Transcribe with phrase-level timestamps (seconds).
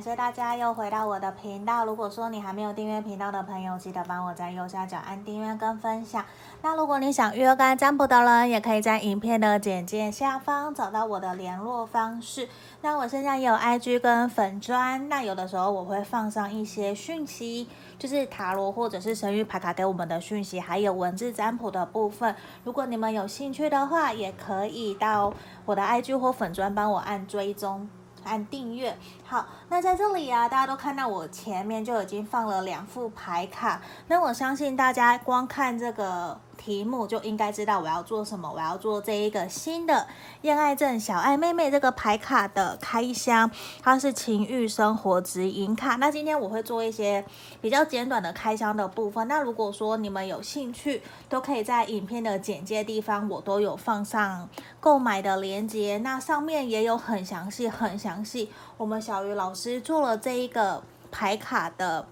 [0.00, 1.84] 感谢大家又回到我的频道。
[1.84, 6.24] 如果说你还没有订阅频道的朋友，记得帮我在右下角按订阅跟分享。
[6.62, 12.48] 那如果你想预约个案占卜的人，也可以在影片的简介下方找到我的联络方式。
[12.80, 22.34] 那我现在也有 IG 跟粉砖，那有的时候我会放上一些讯息，就是塔罗或者是神谕牌卡给我们的讯息，还有文字占卜的部分。
[22.64, 25.34] 如果你们有兴趣的话，也可以到
[25.66, 27.86] 我的 IG 或粉砖帮我按追踪。
[28.24, 28.96] 按订阅。
[29.24, 33.80] 好，那在这里啊，大家都看到我前面就已经放了两副牌卡。
[34.08, 38.52] 那我相信大家光看这个题目就应该知道我要做什么。
[38.52, 40.06] 我要做这一个新的
[40.42, 43.50] 恋爱症小爱妹妹这个牌卡的开箱，
[43.82, 45.96] 它是情欲生活指引卡。
[45.96, 47.24] 那今天我会做一些
[47.62, 49.26] 比较简短的开箱的部分。
[49.26, 54.46] 那如果说你们有兴趣，都可以在影片的简介地方，我都有放上
[54.78, 55.98] 购买的链接。
[56.04, 58.52] 那上面也有很详细、很详细。
[58.76, 62.06] 我们小鱼老师做了这一个牌卡的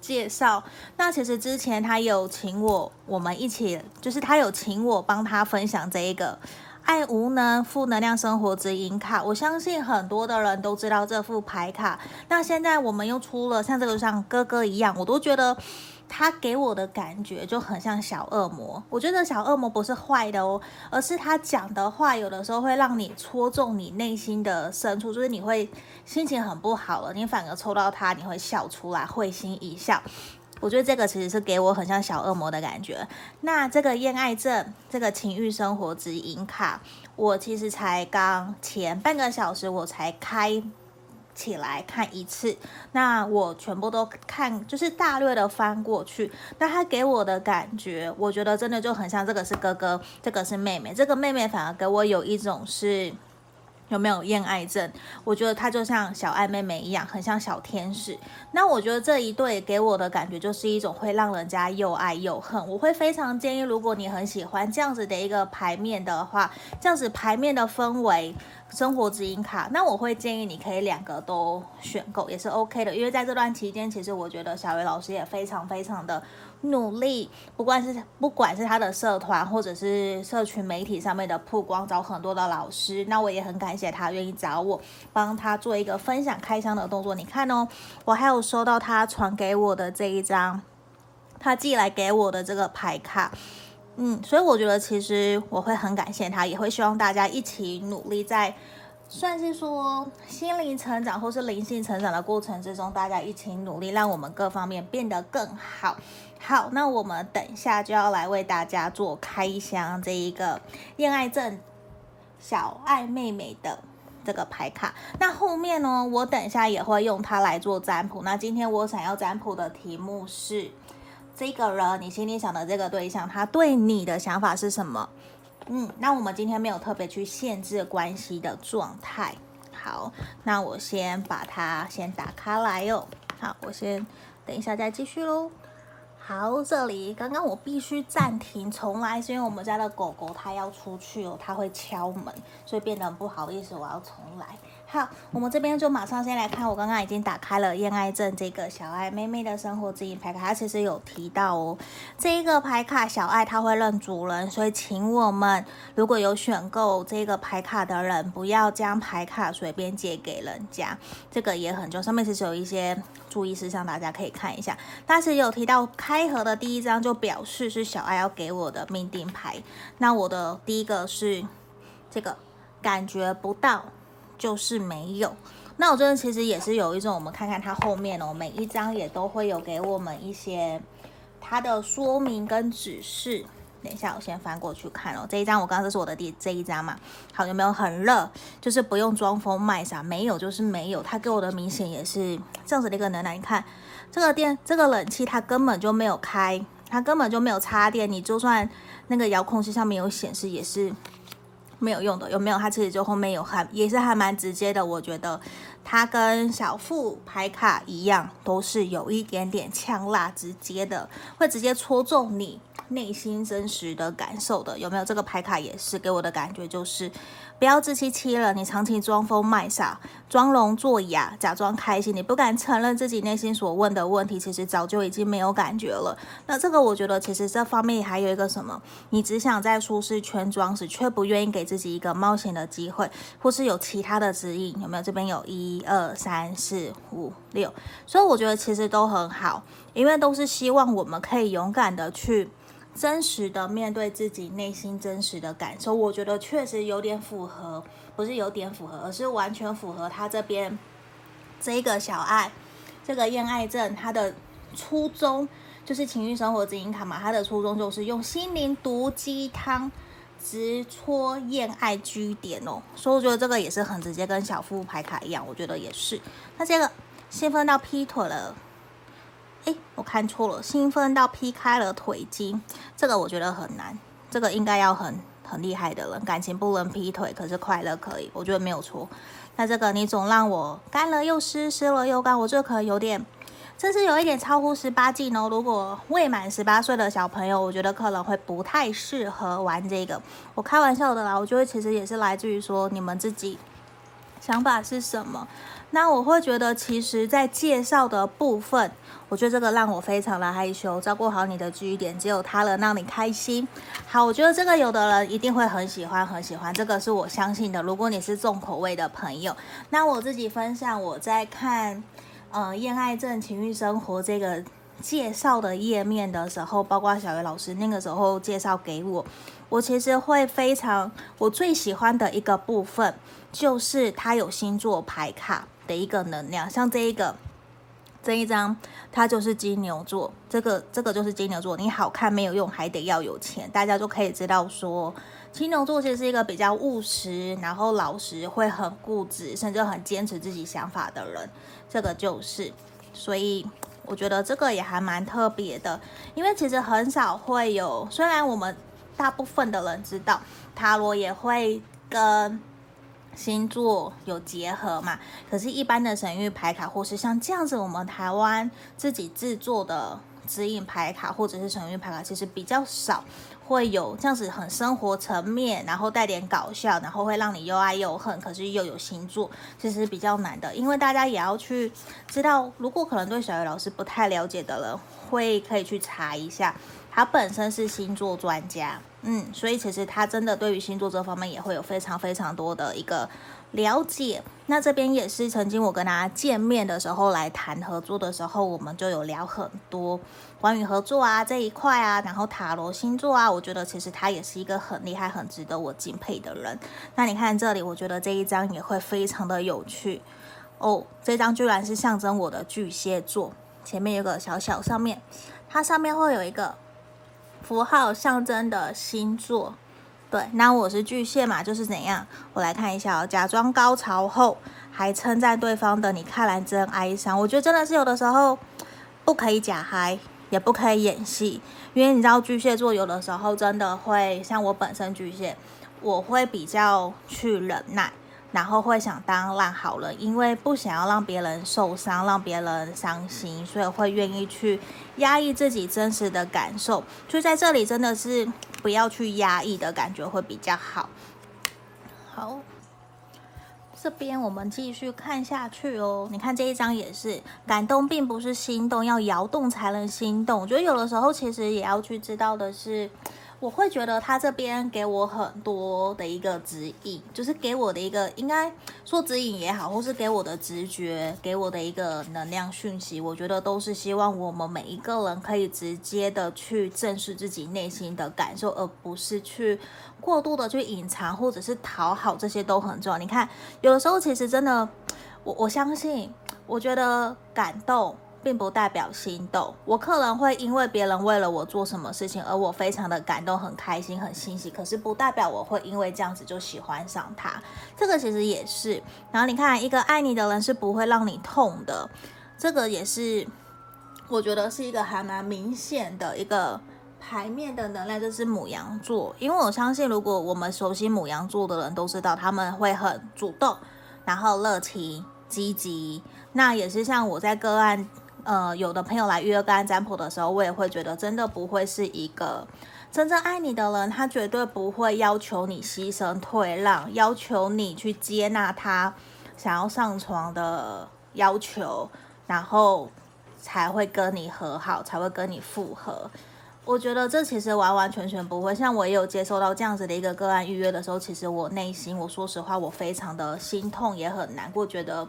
[0.00, 0.62] 介绍。
[0.96, 6.38] 那其实之前他有请我，我们一起，就是他有请我帮他分享这一个
[6.84, 9.22] 爱无能负能量生活指引卡。
[9.22, 11.98] 我相信很多的人都知道这副牌卡。
[12.28, 15.56] 那现在我们又出了像这个像哥哥一样，我都觉得。
[16.08, 25.68] 他给我的感觉就很像小恶魔，我觉得小恶魔不是坏的哦，而是他讲的话有的时候会让你戳中你内心的深处，就是你会
[26.04, 30.02] 心情很不好了，你反而抽到他，你会笑出来，会心一笑。
[30.60, 33.06] 我觉得这个其实是给我很像小恶魔的感觉。
[33.42, 36.80] 那这个恋爱症，这个情欲生活指引卡，
[37.14, 40.60] 我其实才刚前半个小时我才开。
[41.38, 42.56] 起来看一次，
[42.90, 46.32] 那我全部都看，就是大略的翻过去。
[46.58, 50.92] 那他给我的感觉，我觉得真的就很像这个是哥哥，这个是妹妹。
[50.92, 53.12] 这个妹妹反而给我有一种是
[53.88, 54.90] 有没有厌爱症？
[55.24, 58.18] 我觉得她就像小爱妹妹一样，很像小天使。
[58.52, 62.66] 那我觉得这一对给我的感觉就是一种会让人家又爱又恨。
[62.68, 68.34] 我会非常建议，如果你很喜欢这样子的一个牌面的话，这样子牌面的氛围。
[68.70, 72.94] 生活指引卡，那我会建议你可以两个都选购，也是 OK 的。
[72.94, 76.22] 因为在这段期间，其实我觉得小维老师也非常非常的
[76.62, 83.04] 努力，不管是不管是他的社团或者是社群媒体上面的曝光，找很多的老师。
[83.08, 84.80] 那我也很感谢他愿意找我
[85.12, 87.14] 帮他做一个分享开箱的动作。
[87.14, 87.66] 你看哦，
[88.04, 90.60] 我还有收到他传给我的这一张，
[91.38, 93.30] 他寄来给我的这个牌卡。
[94.00, 98.54] 嗯，所以我觉得其实我会很感谢他，也会希望大家一起努力，在
[99.10, 105.96] 算是说心灵成长或是灵性成长的过程之中，大家一起努力，让我们各方面变得更好。
[106.38, 110.60] 好，那我们等一下就要来为大家做开箱这一个
[110.96, 111.58] 恋爱症
[112.38, 113.78] 小爱妹妹的
[114.24, 114.94] 这个牌卡。
[115.18, 118.22] 那后面呢，我等一下也会用它来做占卜。
[118.22, 120.70] 那今天我想要占卜的题目是。
[121.36, 125.08] 这个人，你心里想的这个对象，他对你的想法是什么？
[125.68, 129.34] 嗯，那我们今天没有特别去限制关系的状态。
[129.72, 130.10] 好，
[130.42, 133.06] 那我先把它先打开来哟。
[133.38, 134.04] 好，我先
[134.44, 135.50] 等一下再继续喽。
[136.18, 142.34] 好，这里刚刚我必须暂停重来，是因为我们家的狗狗它要出去哦，它会敲门，
[142.66, 144.46] 所以变得很不好意思，我要重来。
[144.90, 151.76] 好，我们这边就马上先来看，我刚刚已经打开了恋爱镇这个小爱妹妹的生活指引牌卡，它其实有提到哦，
[152.16, 155.62] 这一个牌卡小爱它会认主人，所以请我们
[155.94, 160.96] 如果有选购这个牌卡的人，不要将牌卡随便借给人家，
[161.30, 162.02] 这个也很重。
[162.02, 162.96] 上面其实有一些
[163.28, 164.74] 注意事项，大家可以看一下。
[165.04, 169.62] 但是有提到开盒的第一张就表示是小爱要给我的命定牌，
[169.98, 171.44] 那我的第一个是
[172.10, 172.34] 这个
[172.80, 173.84] 感觉不到。
[174.38, 175.34] 就是没有，
[175.76, 180.80] 那我真的其实也是有一种，我们看看它后面哦，每一张也都会有给我们一些
[181.40, 183.44] 它的说明跟指示。
[183.80, 185.24] 等一下，我先翻过去看哦。
[185.30, 186.98] 这一张我刚刚这是我的第这一张嘛，
[187.32, 188.28] 好，有没有很热？
[188.60, 191.00] 就是不用装疯卖傻，没有就是没有。
[191.00, 192.36] 它给我的明显也是
[192.66, 193.34] 这样子的一个能量。
[193.36, 193.62] 你看
[194.10, 196.60] 这个电，这个冷气它根本就没有开，
[196.90, 198.10] 它根本就没有插电。
[198.10, 198.68] 你就算
[199.06, 200.92] 那个遥控器上面有显示，也是。
[201.78, 202.58] 没有用的，有没有？
[202.58, 205.40] 他其实就后面有还也是还蛮直接的，我觉得
[205.84, 211.08] 他跟小腹牌卡一样，都是有一点点呛辣直接的，
[211.38, 215.04] 会直接戳中你内心真实的感受的，有没有？
[215.04, 217.10] 这个牌卡也是给我的感觉就是，
[217.58, 219.98] 不要自欺欺人，你长期装疯卖傻、
[220.30, 226.16] 装聋作哑，假装开心，你不敢承认自己内心所问的问题，其实早就已经没有感觉了。
[226.46, 228.80] 那这个我觉得，其实这方面还有一个什么？
[229.10, 233.10] 你只想在舒适圈装死，却不愿意给自己一个冒险的机会，
[233.40, 235.02] 或是有其他的指引，有没有？
[235.02, 237.74] 这边有一二三四五六，
[238.06, 239.64] 所以我觉得其实都很好，
[239.94, 242.48] 因为都是希望我们可以勇敢的去。
[242.94, 247.84] 真实的面对自己内心真实的感受，我觉得确实有点符合，
[248.16, 250.76] 不是有点符合，而是完全符合他这边
[251.60, 252.50] 这个小爱，
[253.06, 254.34] 这个厌爱症他的
[254.74, 255.48] 初衷，
[255.84, 259.92] 就是情欲生活指引卡嘛，他的初衷就是用心灵毒鸡汤
[260.42, 266.20] 直戳厌爱据点哦，所以我觉得这个也是很直接，跟小腹牌卡一样，我觉得也是。
[266.56, 266.90] 那这个
[267.30, 268.56] 兴奋到劈腿了。
[269.64, 272.60] 诶，我看错了，兴奋到劈开了腿筋，
[272.96, 273.98] 这个我觉得很难，
[274.30, 279.08] 这个应该要很很厉害的人，感情不能劈腿，可是快乐可以，我觉得没有错。
[279.56, 283.26] 那这个你总让我干了又湿，湿了又干，我这可能有点，
[283.76, 285.48] 这是有一点超乎十八禁哦。
[285.48, 290.22] 如果未满十八岁的小朋友，我觉得可能会不太适合玩这个。
[290.54, 293.58] 我开玩笑的啦，我觉得其实也是来自于说你们自己
[294.40, 295.48] 想法是什么。
[295.90, 298.92] 那我会觉得，其实，在介绍的部分，
[299.30, 301.00] 我觉得这个让我非常的害羞。
[301.00, 303.66] 照顾好你的据点，只有他能让你开心。
[304.06, 306.74] 好，我觉得这个有的人一定会很喜欢，很喜欢。
[306.74, 307.82] 这个是我相信的。
[307.82, 309.56] 如果你是重口味的朋友，
[309.88, 312.04] 那我自己分享，我在看，
[312.50, 314.62] 呃，恋爱症情欲生活这个
[315.00, 319.24] 介绍的页面的时候，包括小鱼老师那个时候介绍给我，
[319.70, 323.14] 我其实会非常，我最喜欢的一个部分
[323.50, 325.66] 就是它有星座牌卡。
[325.88, 327.34] 的一个能量，像这一个
[328.22, 328.76] 这一张，
[329.10, 331.76] 它就是金牛座，这个这个就是金牛座。
[331.76, 333.68] 你好看没有用，还得要有钱。
[333.70, 335.12] 大家就可以知道说，
[335.50, 341.48] 金牛座其实是一个比较务实，然后老实，会很固执，甚至很坚持自己想法的人。
[341.88, 342.70] 这个就是，
[343.14, 343.66] 所以
[344.04, 345.98] 我觉得这个也还蛮特别的，
[346.34, 348.76] 因为其实很少会有，虽然我们
[349.16, 350.40] 大部分的人知道
[350.74, 351.80] 塔罗也会
[352.10, 352.60] 跟。
[353.34, 355.18] 星座有结合嘛？
[355.50, 363.24] 可是，一般的神域牌卡，或是像这样子，我们台湾自己制作的指引牌卡，或者是神域牌卡，其实比较少
[363.66, 370.74] 会有这样子很生活层面，然后带点搞笑，然后会让你又爱又恨，可是又有星座，其实比较难的。
[370.74, 371.92] 因为大家也要去
[372.26, 374.98] 知道，如果可能对小鱼老师不太了解的人，
[375.30, 376.74] 会可以去查一下。
[377.10, 383.28] 他本身是星座专家，嗯，所以其实他真的对于星座这方面也会有非常非常多的一个
[383.72, 384.40] 了解。
[384.66, 390.20] 那这边也是曾经我跟他见面的时候来谈合作的时候，我们就有聊很多
[390.60, 396.78] 关于合作啊这一块啊，然后塔罗星座啊，我觉得其实他也是一个很厉害、很值得我敬佩的人。
[397.16, 400.22] 那你看这里，我觉得这一张也会非常的有趣
[400.78, 403.52] 哦， 这张居然是象征我的巨蟹座，
[403.84, 405.20] 前面有个小小上面，
[405.68, 406.76] 它上面会有一个。
[407.68, 409.74] 符号象征的星座，
[410.30, 412.26] 对，那我是巨蟹嘛，就是怎样？
[412.54, 414.56] 我来看一下哦，假装高潮后
[414.90, 417.38] 还称赞对方的你，看来真哀伤。
[417.38, 418.58] 我觉得真的是有的时候
[419.22, 420.18] 不可以假嗨，
[420.48, 421.60] 也不可以演戏，
[421.92, 425.54] 因为你知道巨蟹座有的时候真的会像我本身巨蟹，
[426.00, 428.10] 我会比较去忍耐。
[428.58, 434.80] 然后会想当烂好人，因为不想要让别人受伤，让别人伤心，所以会愿意去
[435.18, 437.04] 压抑自己真实的感受。
[437.28, 438.44] 就在这里，真的是
[438.82, 441.08] 不要去压抑的感觉会比较好。
[442.34, 442.58] 好，
[444.02, 446.28] 这边我们继续看下去哦。
[446.32, 450.62] 你看这一张也是，感动并不是心动，要摇动才能心动。
[450.62, 453.08] 我觉得有的时候其实也要去知道的是。
[453.60, 458.72] 我会觉得他这边给我很多的一个指引，就是给我的一个应该
[459.04, 469.80] 说指引也好，或是给我的直觉，给我的一个能量讯息，我觉得都是希望我们每一个人可以直接的去正视自己内心的感受，而不是去
[470.20, 473.18] 过度的去隐藏或者是讨好，这些都很重要。
[473.18, 473.48] 你看，
[473.80, 474.88] 有的时候其实真的，
[475.42, 476.32] 我我相信，
[476.68, 478.14] 我觉得感动。
[478.40, 487.60] 并不代表心动，我可能会因为别人为了我做什么事情而我非常的感动、很开心、很欣喜，可是不代表我会因为这样子就喜欢上他。
[487.96, 489.02] 这个其实也是。
[489.32, 492.08] 然后你看，一个爱你的人是不会让你痛的，
[492.56, 493.46] 这个也是，
[494.28, 496.80] 我觉得是一个还蛮明显的一个
[497.18, 499.34] 牌面的能量，就是母羊座。
[499.40, 503.76] 因为我相信，如果我们熟悉母羊座的人都知道，他们会很主动，
[504.24, 506.22] 然后热情、积极。
[506.52, 508.08] 那也是像我在个案。
[508.48, 512.66] 呃，有的朋友来预约个案占卜的时候，我也会觉得真的不会是一个
[513.12, 519.12] 真正爱你的人，他绝对不会要求你牺牲退让，要求你去接纳他
[519.58, 522.08] 想要上床的要求，
[522.46, 523.10] 然后
[523.60, 526.30] 才会跟你和好，才会跟你复合。
[526.86, 528.74] 我觉得这其实完完全全不会。
[528.74, 535.28] 像我也有接收到这样子的一个个案预约的时候，其实我内心，我说实话，我非常的心痛，也很难过，觉得。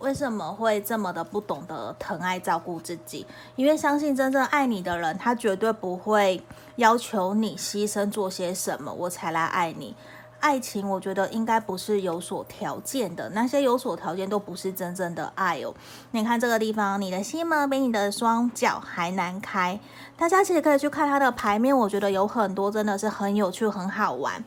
[0.00, 3.26] 为什么会这么的不懂得疼爱照顾自己？
[3.56, 6.42] 因为相信真正爱你的人，他绝对不会
[6.76, 9.94] 要求你牺牲做些什么，我才来爱你。
[10.40, 15.72] 爱情，我觉得应该不是有所条件的，那些有所条件都不是真正的爱哦。
[16.10, 19.80] 你看这个地方，你的心门比你的双脚还难开。
[20.18, 24.44] 大家其实可以去看它的牌面，我觉得有很多真的是很有趣、很好玩。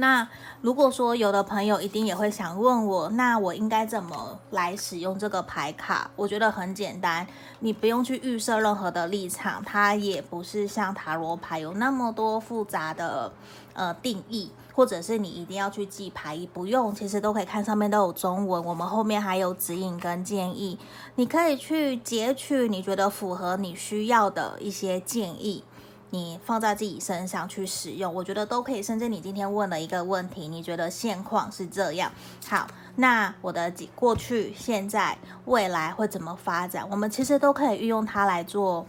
[0.00, 0.26] 那
[0.62, 6.10] 如果说有的朋友一定也会想问我，那我应该怎么来使用这个牌卡？
[6.16, 7.26] 我觉得很简单，
[7.60, 13.30] 你不用去预设任何的立场，它也不是像塔罗牌有那么多复杂的
[13.74, 20.78] 呃定义，或者是你一定要去记牌意，不用，其实都可以看上面都有中文，我们后面还有指引跟建议，
[21.16, 25.62] 你可以去截取你觉得符合你需要的一些建议。
[26.12, 28.82] 你放在自己身上去使用，我觉得都可以。
[28.82, 32.10] 甚至你今天问了一个问题，你觉得现况是这样，
[32.48, 36.84] 好，那我的过去、现在、未来会怎么发展？
[36.90, 38.84] 我们其实都可以运用它来做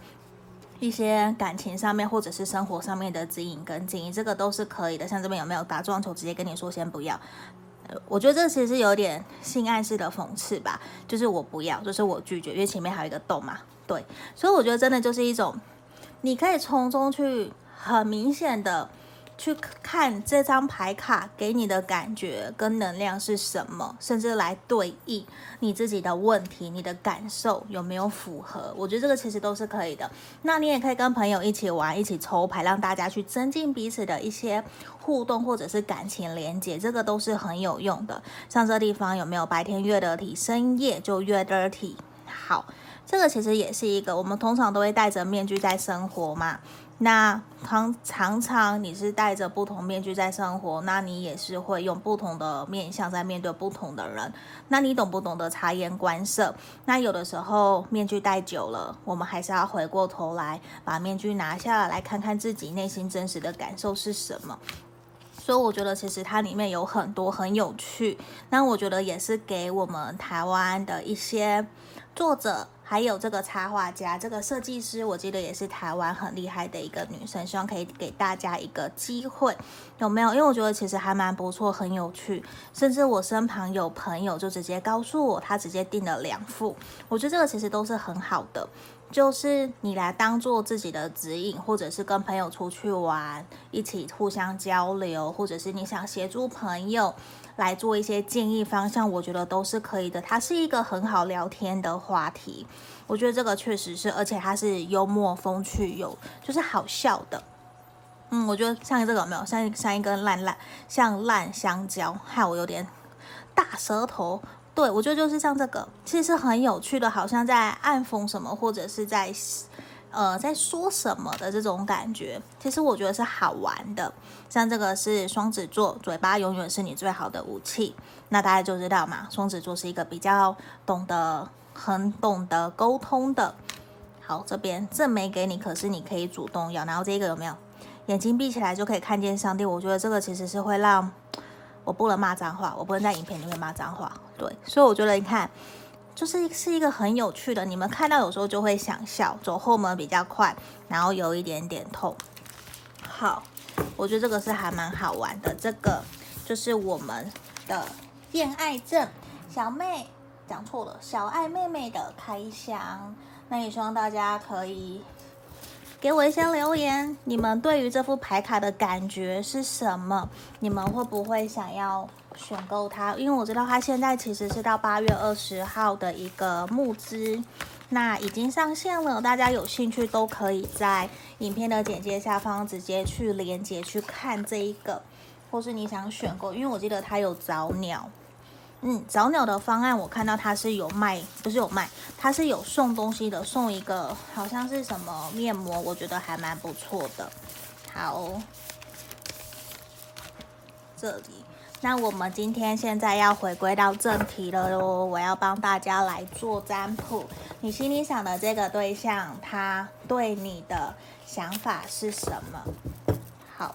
[0.80, 5.06] 一些感情上面或者是生活上面的指引跟建议，这个都是可以的。
[5.06, 6.12] 像这边有没有打撞球？
[6.12, 7.18] 直接跟你说先不要。
[8.08, 13.58] 我觉得这其实有点性暗示的讽刺吧，就是我不要，就是我拒绝，因为前面还有一个洞嘛。
[13.86, 15.54] 对，所以我觉得真的就是一种。
[16.22, 18.88] 你可以从中去很明显的
[19.36, 19.52] 去
[19.82, 25.26] 看这张牌卡给你的感觉跟能量是什么，甚至来对应
[25.58, 28.72] 你自己的问题，你的感受有没有符合？
[28.76, 30.08] 我觉得这个其实都是可以的。
[30.42, 34.62] 那你也可以跟朋友一起玩，一起抽牌，让大家去增进彼此的一些
[35.00, 38.22] 互动或者是感情连接，这个都是很有用的。
[38.48, 41.96] 像这地方有没有白天越得体，深夜就越 dirty？
[42.26, 42.64] 好。
[43.06, 46.58] 这个其实也是一个，我们通常都会戴着面具在生活嘛。
[46.98, 54.32] 那常常常你是戴着不同面具在生活，那你也是会用不同的面相在面对不同的人。
[54.68, 56.54] 那你懂不懂得察言观色？
[56.84, 64.56] 那有的时候面具戴久了，我们还是要回过头来把面具拿下来，来看看自己内心真实的感受是什么。
[65.40, 68.16] 所以我觉得其实它里面有很多很有趣。
[68.50, 71.66] 那我觉得也是给我们台湾的一些
[72.14, 72.68] 作者。
[72.92, 79.56] 还有这个插画家，这个设计师，我记得也是台湾很厉害的一个女生，希望可以给大家一个机会，
[79.96, 80.34] 有没有？
[80.34, 82.44] 因为我觉得其实还蛮不错，很有趣，
[82.74, 86.76] 甚至我身旁有朋友就直接告诉我，他直接订了两副，
[87.08, 88.68] 我觉得这个其实都是很好的，
[89.10, 97.14] 就是你来当做自己的指引，或者是跟朋友出去玩，一起互相交流，或者是你想协助朋友。
[97.56, 100.20] 来做一些建议方向，我觉得都是可以的。
[100.20, 102.66] 它是一个很好聊天的话题，
[103.06, 107.42] 我觉得这个确实是，而且它是幽默风趣，有就是好笑的。
[108.30, 110.56] 嗯，我觉得像这个有没有像像一根烂烂
[110.88, 112.86] 像烂香蕉，害我有点
[113.54, 114.40] 大舌头。
[114.74, 119.32] 对，我觉得就是像这个，其实是很有趣的，好像在暗讽什么，或者是在。
[120.12, 124.12] 呃，在说什么的这种感觉，其实我觉得是好玩的。
[124.50, 127.96] 像这个是双子座，嘴巴永远是你最好的武器。
[128.28, 130.54] 那大家就知道嘛，双子座是一个比较
[130.84, 133.54] 懂得、很懂得沟通的。
[134.20, 136.84] 好，这边这没给你，可是你可以主动要。
[136.84, 137.54] 然后这个有没有？
[138.06, 139.64] 眼睛闭起来就可以看见上帝。
[139.64, 141.10] 我觉得这个其实是会让
[141.84, 144.12] 我不能骂脏话，我不能在影片里面骂脏话。
[144.36, 145.50] 对，所以我觉得你看。
[146.14, 150.54] 就是是一个很有趣的，你们看到有时候就会想笑，走后门比较快，
[150.88, 152.14] 然后有一点点痛。
[153.02, 153.42] 好，
[153.96, 155.54] 我觉得这个是还蛮好玩的。
[155.54, 156.02] 这个
[156.44, 157.30] 就是我们
[157.66, 157.86] 的
[158.30, 159.08] 恋爱症
[159.48, 160.06] 小妹
[160.48, 163.14] 讲错了，小爱妹妹的开箱。
[163.48, 165.02] 那也希望大家可以
[166.00, 170.28] 给我一些留言，你们对于这副牌卡的感觉是什么？
[170.60, 172.08] 你们会不会想要？
[172.42, 177.42] 选购它，因为我知道它现在其实是到八月二十号的一个募资，
[177.90, 181.08] 那已经上线了，大家有兴趣都可以在
[181.38, 185.00] 影片的简介下方直接去连接去看这一个，
[185.50, 188.10] 或是你想选购，因为我记得它有早鸟，
[188.80, 197.30] 嗯，早鸟的方案我看到它是有卖，不是有卖，它是有送东西的，送一个好像是什么面膜，我觉得还蛮不错的。
[197.94, 198.28] 好，
[200.96, 201.41] 这里。
[201.84, 207.24] 那我们今天现在要回归到正题了哟，我要帮大家来做占卜。
[207.60, 210.94] 你心里想的这个对象，他对你的
[211.26, 212.62] 想法是什么？
[213.56, 213.74] 好，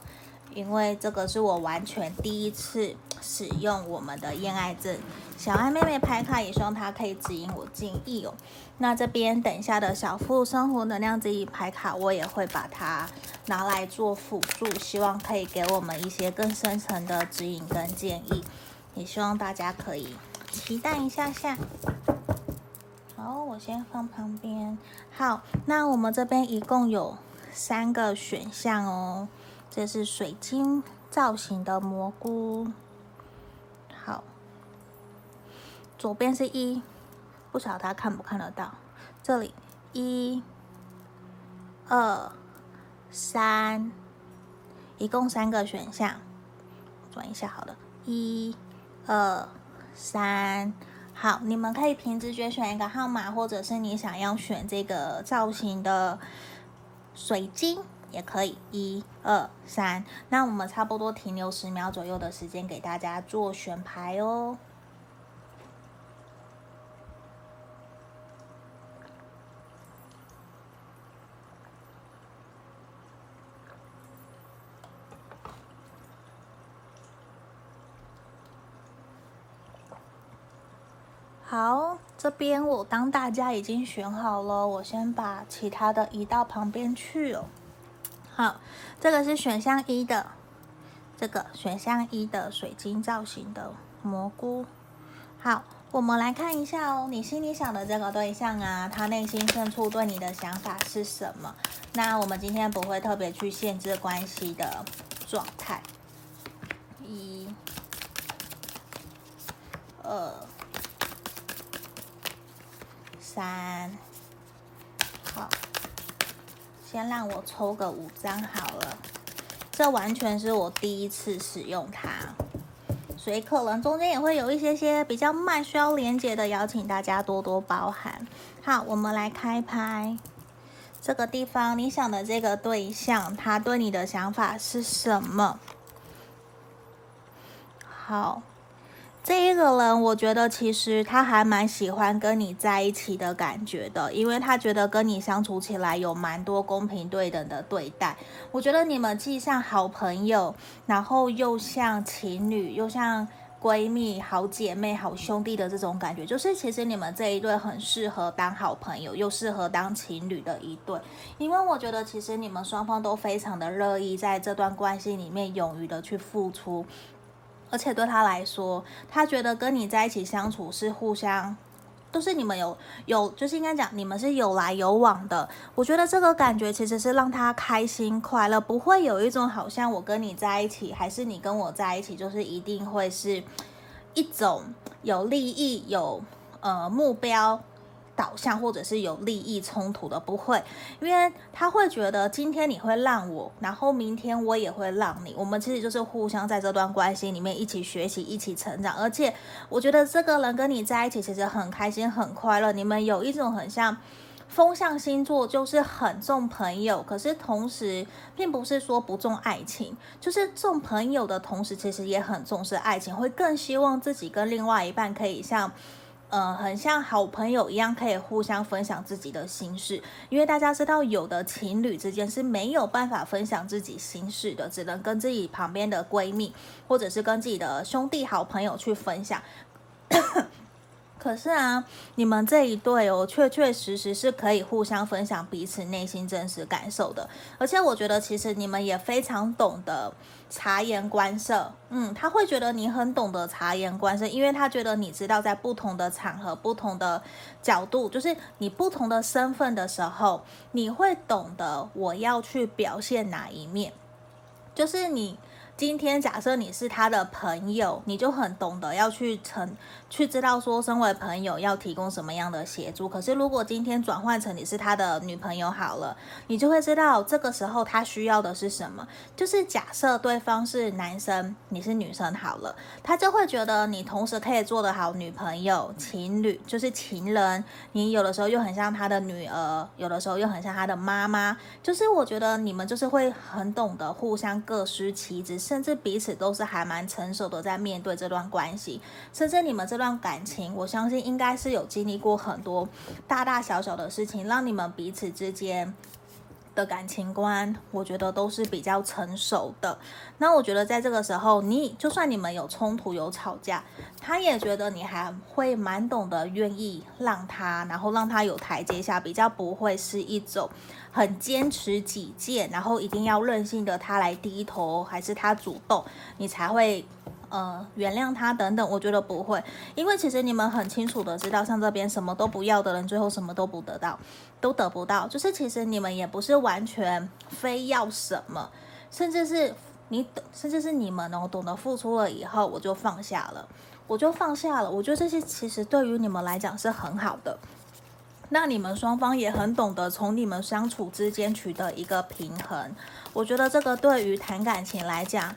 [0.58, 4.98] 因为这个是我完全第一次使用我们的恋爱阵。
[5.38, 8.34] 小爱妹妹牌卡也希望她可以指引我建议哦。
[8.80, 13.08] 那这边等一下的小富生活能量指引牌卡，我也会把它
[13.46, 18.44] 拿来做辅助，希望可以给我们一些更深层的指引跟建议。
[18.96, 20.16] 也希望大家可以
[20.52, 21.56] 期待一下下。
[23.16, 24.76] 好，我先放旁边。
[25.16, 27.16] 好，那我们这边一共有
[27.52, 29.28] 三个选项哦。
[29.70, 32.68] 这是水晶造型的蘑菇。
[34.06, 34.24] 好。
[35.98, 36.84] 左边是一，
[37.52, 38.76] 不晓得他看不看得到？
[39.24, 39.52] 这里
[39.94, 40.44] 一、
[41.88, 42.32] 二、
[43.10, 43.92] 三，
[45.00, 46.22] 一共三个选项，
[47.12, 47.76] 转一下好了。
[48.06, 48.56] 一、
[49.08, 49.50] 二、
[49.96, 50.72] 三，
[51.16, 56.20] 好，你们可以凭直觉选一个号码，或者是你想要选这个造型的
[57.16, 58.58] 水晶也可以。
[58.72, 64.58] 一、二、三，那我们差不多停留十秒左右的时间，给大家做选牌哦。
[81.50, 87.46] 好，这边我当大家已经选好了，我先把其他的移到旁边去哦。
[88.38, 88.58] 好，
[89.02, 90.28] 这个是选项一的，
[91.20, 94.64] 这个选项一的水晶造型的蘑菇。
[95.40, 101.56] 好，我们来看一下哦，你心里想的这个对象啊，他内心深处对你的想法是什么？
[101.94, 104.86] 那我们今天不会特别去限制关系的
[105.28, 105.82] 状态。
[107.02, 107.48] 一、
[110.04, 110.32] 二。
[113.20, 113.98] 三，
[116.98, 118.98] 先让我抽个五张好了。
[119.72, 122.10] 这完全是我第一次使用它，
[123.16, 128.28] 所以可能中间也会有一些些比较慢，需要连接的，邀请大家多多包涵。
[128.64, 130.18] 好，我们来开拍。
[131.00, 135.60] 这个地方，你想的这个对象，他对你的想法是什么？
[137.86, 138.42] 好。
[139.28, 148.16] 这一个人，我觉得其实他还蛮喜欢跟你在一起的感觉的，因为他觉得跟你相处起来有蛮多公平对等的对待。
[148.54, 153.28] 我觉得你们既像好朋友，然后又像情侣，又像
[153.62, 160.98] 闺蜜、好姐妹、好兄弟的这种感觉，就是其实你们这一对很适合当好朋友，又适合当情侣的一对。
[161.38, 166.86] 因为我觉得其实你们双方都非常的乐意在这段关系里面勇于的去付出。
[167.70, 171.56] 而且对他来说，他觉得跟你在一起相处是互相，
[172.12, 175.48] 都是你们有有，就是应该讲你们是有来有往的。
[175.76, 183.44] 我觉得这个感觉其实是让他开心快乐，不会有一种好像我跟你在一起，还是你跟我在一起，就是一定会是
[184.14, 184.64] 一种
[185.04, 186.22] 有利益、有
[186.62, 187.62] 呃目标。
[188.18, 190.62] 导向或者是有利益冲突的不会，
[191.00, 198.96] 因为他会觉得今天你会让我，然后明天我也会让你，我们其实就是互相在这段关系里面一起学习、一起成长。
[198.98, 199.32] 而且
[199.70, 202.72] 我觉得这个人跟你在一起其实很开心、很快乐。
[202.72, 203.96] 你们有一种很像
[204.48, 215.72] 风象星座，就是很重朋友，可是同时并不是说不重爱情，就是重朋友的同时，其实也很重视爱情，会更希望自己跟另外一半可以像。
[216.30, 220.02] 呃，很像好朋友一样，可以互相分享自己的心事。
[220.30, 226.54] 因为大家知道，有的情侣之间是没有办法分享自己心事的，只能跟自己旁边的闺蜜，
[226.88, 229.42] 或者是跟自己的兄弟、好朋友去分享。
[231.28, 231.84] 可是啊，
[232.16, 237.30] 你们这一对哦，确确实实是可以互相分享彼此内心真实感受的。
[237.58, 240.14] 而且我觉得，其实你们也非常懂得
[240.50, 241.70] 察言观色。
[241.90, 247.22] 嗯，他会觉得你很懂得察言观色，因为他觉得你知道在不同的场合、不同的
[247.62, 253.92] 角度，就是你不同的身份的时候，你会懂得我要去表现哪一面，
[254.74, 255.38] 就是你。
[255.78, 259.78] 今天假设你是他的朋友，你就很懂得要去成
[260.10, 263.08] 去知道说，身为朋友要提供什么样的协助。
[263.08, 269.08] 可是如果今天转换成你是他的女朋友好了，你就会知道这个时候他需要的是什么。
[269.36, 277.64] 就是假设对方是男生，你是女生好了，他就会觉得你同时可以做得好女朋友、情侣，就是情人。
[277.92, 281.56] 你有的时候又很像他的女儿，有的时候又很像他的妈妈。
[281.84, 285.67] 就是我觉得你们就是会很懂得互相各司其职。
[285.68, 289.02] 甚至彼此都是还蛮成熟的在面对这段关系，
[289.34, 292.88] 甚至你们这段感情，我相信应该是有经历过很多
[293.28, 295.94] 大大小小的事情，让你们彼此之间。
[296.78, 299.98] 的感情观，我觉得都是比较成熟的。
[300.38, 303.84] 那我觉得在这个时候，你就算你们有冲突、有吵架，
[304.22, 310.70] 他也觉得你还会蛮懂得愿意让他，然后让他有台阶下，比较不会是一种
[311.18, 316.06] 很坚持己见，然后一定要任性的他来低头，还是他主动，
[316.38, 317.04] 你才会。
[317.50, 319.64] 呃，原谅他等等，我觉得不会，
[319.96, 324.20] 因为其实你们很清楚的知道，像这边什么都不要的人，最后什么都不得到，
[324.60, 325.26] 都得不到。
[325.30, 328.70] 就是其实你们也不是完全非要什么，
[329.10, 329.74] 甚至是
[330.10, 333.66] 你，甚至是你们哦懂得付出了以后，我就放下了，
[334.08, 334.92] 我就放下了。
[334.92, 337.58] 我觉得这些其实对于你们来讲是很好的。
[338.50, 342.96] 那你们双方也很懂得从你们相处之间取得一个平衡。
[343.34, 345.56] 我觉得这个对于谈感情来讲。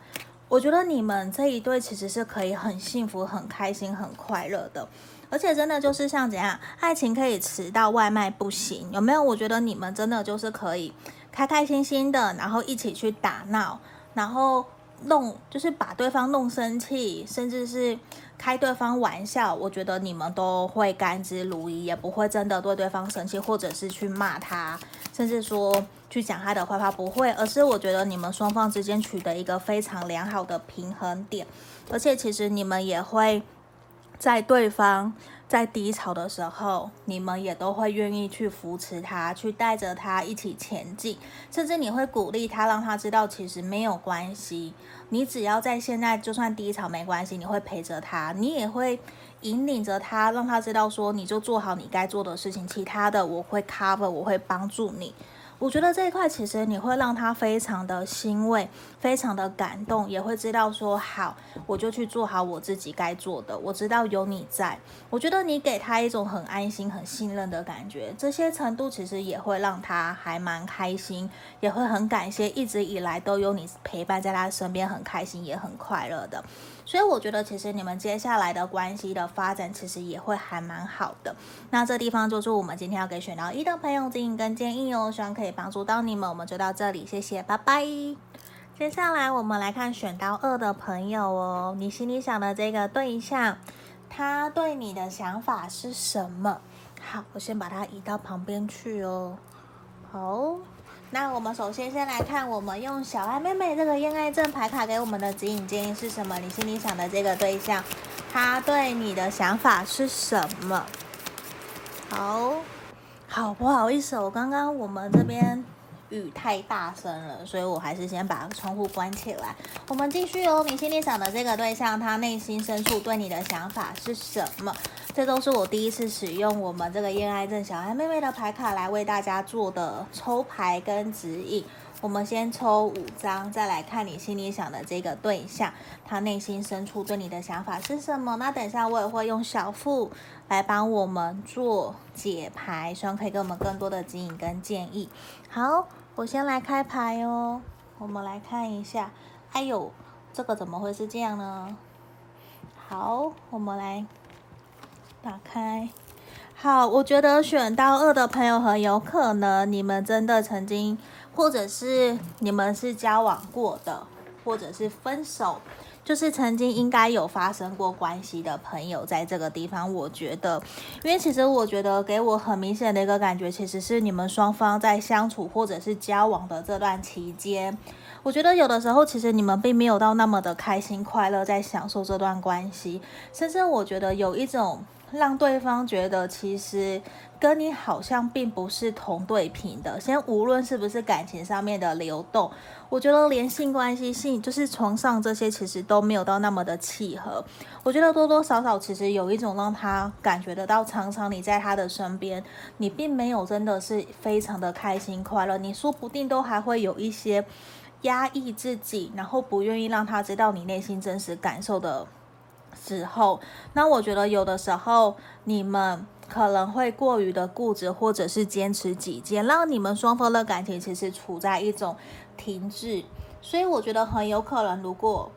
[0.49, 4.89] 我觉得你们这一对其实是可以很幸福、很开心、很快乐的，
[5.31, 9.23] 而且真的就是像怎样，爱情可以迟到，外卖不行，有没有？
[9.23, 10.93] 我觉得你们真的就是可以
[11.31, 13.79] 开开心心的，然后一起去打闹，
[14.15, 14.67] 然后
[15.05, 17.97] 弄就是把对方弄生气，甚至是
[18.41, 24.81] 开对方玩笑，我觉得你们都会甘之如饴，也不会真的对对方生气，或者是去骂他，
[25.13, 25.85] 甚至说。
[26.13, 31.47] 去讲他的坏话不会，而是我觉得你们双方之间取得一个非常良好的平衡点，
[31.89, 33.41] 而且其实你们也会
[34.19, 35.13] 在对方
[35.51, 41.19] 在低潮的时候，你们也都会愿意去扶持他，去带着他一起前进，
[41.51, 44.73] 甚至你会鼓励他，让他知道其实没有关系，
[45.09, 49.01] 你只要在现在就算低潮没关系，你会陪着他，你也会
[49.41, 55.13] 引领着他，让他知道说你就做好你该做的事情，其他的我会 cover，我会帮助你。
[55.61, 58.67] 我觉得这一块其实你会让他非常的欣慰，
[58.99, 63.59] 非常的感动，也会知道说好，我就去做好我自己该做的。
[63.59, 64.79] 我知道有你在，
[65.11, 71.29] 我觉得你给他一种很安心、很信任的感觉，这些程度其实也会让他还蛮开心，
[71.61, 76.43] 也会很感谢一直以来都有你陪伴在他身边，很开心也很快乐的。
[76.91, 81.37] 所以我觉得，其实你们接下来的关系的发展，其实也会还蛮好的。
[81.71, 86.29] 那这地方就是我们今天要给选到一的朋友指引跟建议哦，希望可以帮助到你们。
[86.29, 87.87] 我们就到这里，谢谢，拜拜。
[88.77, 93.59] 接下来我们来看选到二的朋友哦，你心里想的这个对象，
[94.09, 96.61] 他对你的想法是什么？
[97.01, 99.39] 好，我先把它移到旁边去哦。
[100.11, 100.57] 好。
[101.13, 106.39] 那我们首先先来看，我们用小爱妹妹这个恋爱证牌卡给我们的指引建议是什么？
[106.39, 107.83] 你心里想的这个对象，
[108.33, 110.87] 他对你的想法是什么？
[112.11, 112.55] 好，
[113.27, 115.65] 好，不好意思，我刚刚我们这边
[116.11, 119.57] 雨太大声了，所以我还是先把窗户关起来。
[119.89, 124.73] 我们继续哦，你心里想的这个对象，他内心深处对你的想法是什么？
[125.13, 131.65] 这都是我第一次使用我们这个恋爱症小孩妹妹的牌卡来为大家做的抽牌跟指引。
[132.01, 135.73] 我们先抽五张，再来看你心里想的这个对象，
[136.07, 138.37] 他内心深处对你的想法是什么？
[138.37, 140.11] 那等一下我也会用小腹
[140.49, 145.09] 来帮我们做解牌，希望可以给我们更多的指引跟建议。
[145.51, 147.61] 好，我先来开牌哦。
[147.99, 149.11] 我们来看一下，
[149.53, 149.91] 哎呦，
[150.33, 151.77] 这个怎么会是这样呢？
[152.89, 154.07] 好，我们来。
[155.23, 155.87] 打开，
[156.55, 160.97] 好，我觉得选到二的朋友很有可能你们真的曾经，
[161.35, 164.07] 或者是你们是交往过的，
[164.45, 165.61] 或者是分手，
[166.03, 170.63] 就是曾经应该有发生过关系的朋友，在这个地方，我觉得，
[171.03, 177.77] 因为其实我觉得给我很明显的一个感觉，其实是你们双方在相处或者是交往的这段期间。
[178.23, 183.03] 我觉得有的时候，其实你们并没有到那么的开心快乐，在享受这段关系，
[183.33, 187.01] 甚至我觉得有一种让对方觉得其实
[187.39, 190.01] 跟你好像并不是同对频的。
[190.01, 192.51] 先无论是不是感情上面的流动，
[192.89, 197.45] 我觉得连性关系性就是床上这些，其实都没有到那么的契合。
[197.83, 202.43] 我觉得多多少少其实有一种让他感觉得到，常常你在他的身边，
[202.77, 207.45] 你并没有真的是非常的开心快乐，你说不定都还会有一些。
[208.05, 212.07] 压抑自己，然后不愿意让他知道你内心真实感受的
[212.75, 213.41] 时候，
[213.73, 221.97] 那我觉得有的时候你们可能会过于的固执，或者是坚持己见，让你们双方的感情其实处在一种
[222.37, 223.05] 停滞。
[223.43, 225.31] 所以我觉得很有可能，如果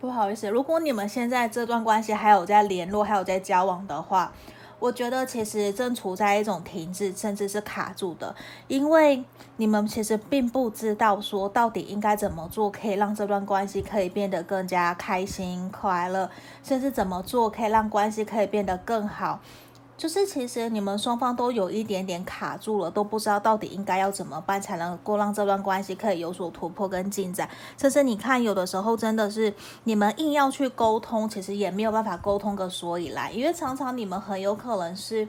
[0.00, 4.32] 不好意思，如果你们现在这段关系还有在联络，还有在交往的话，
[4.78, 8.34] 我觉得其实正处在一种停滞，甚至是卡住的，
[8.68, 9.24] 因为
[9.56, 16.30] 你们其实并不知道说到底应该怎么做，可以让这段关系可以变得更加开心快乐，
[16.62, 19.40] 甚至怎么做可以让关系可以变得更好。
[19.98, 27.50] 就是其实你们双方都有一点点卡住了，都不知道到底应该要怎么办才能够让这段关系可以有所突破跟进展。
[27.76, 35.26] 甚至你看，有的时候真的是你们硬要去沟通，其实也没有办法沟通个所以来，因为常常你们很有可能是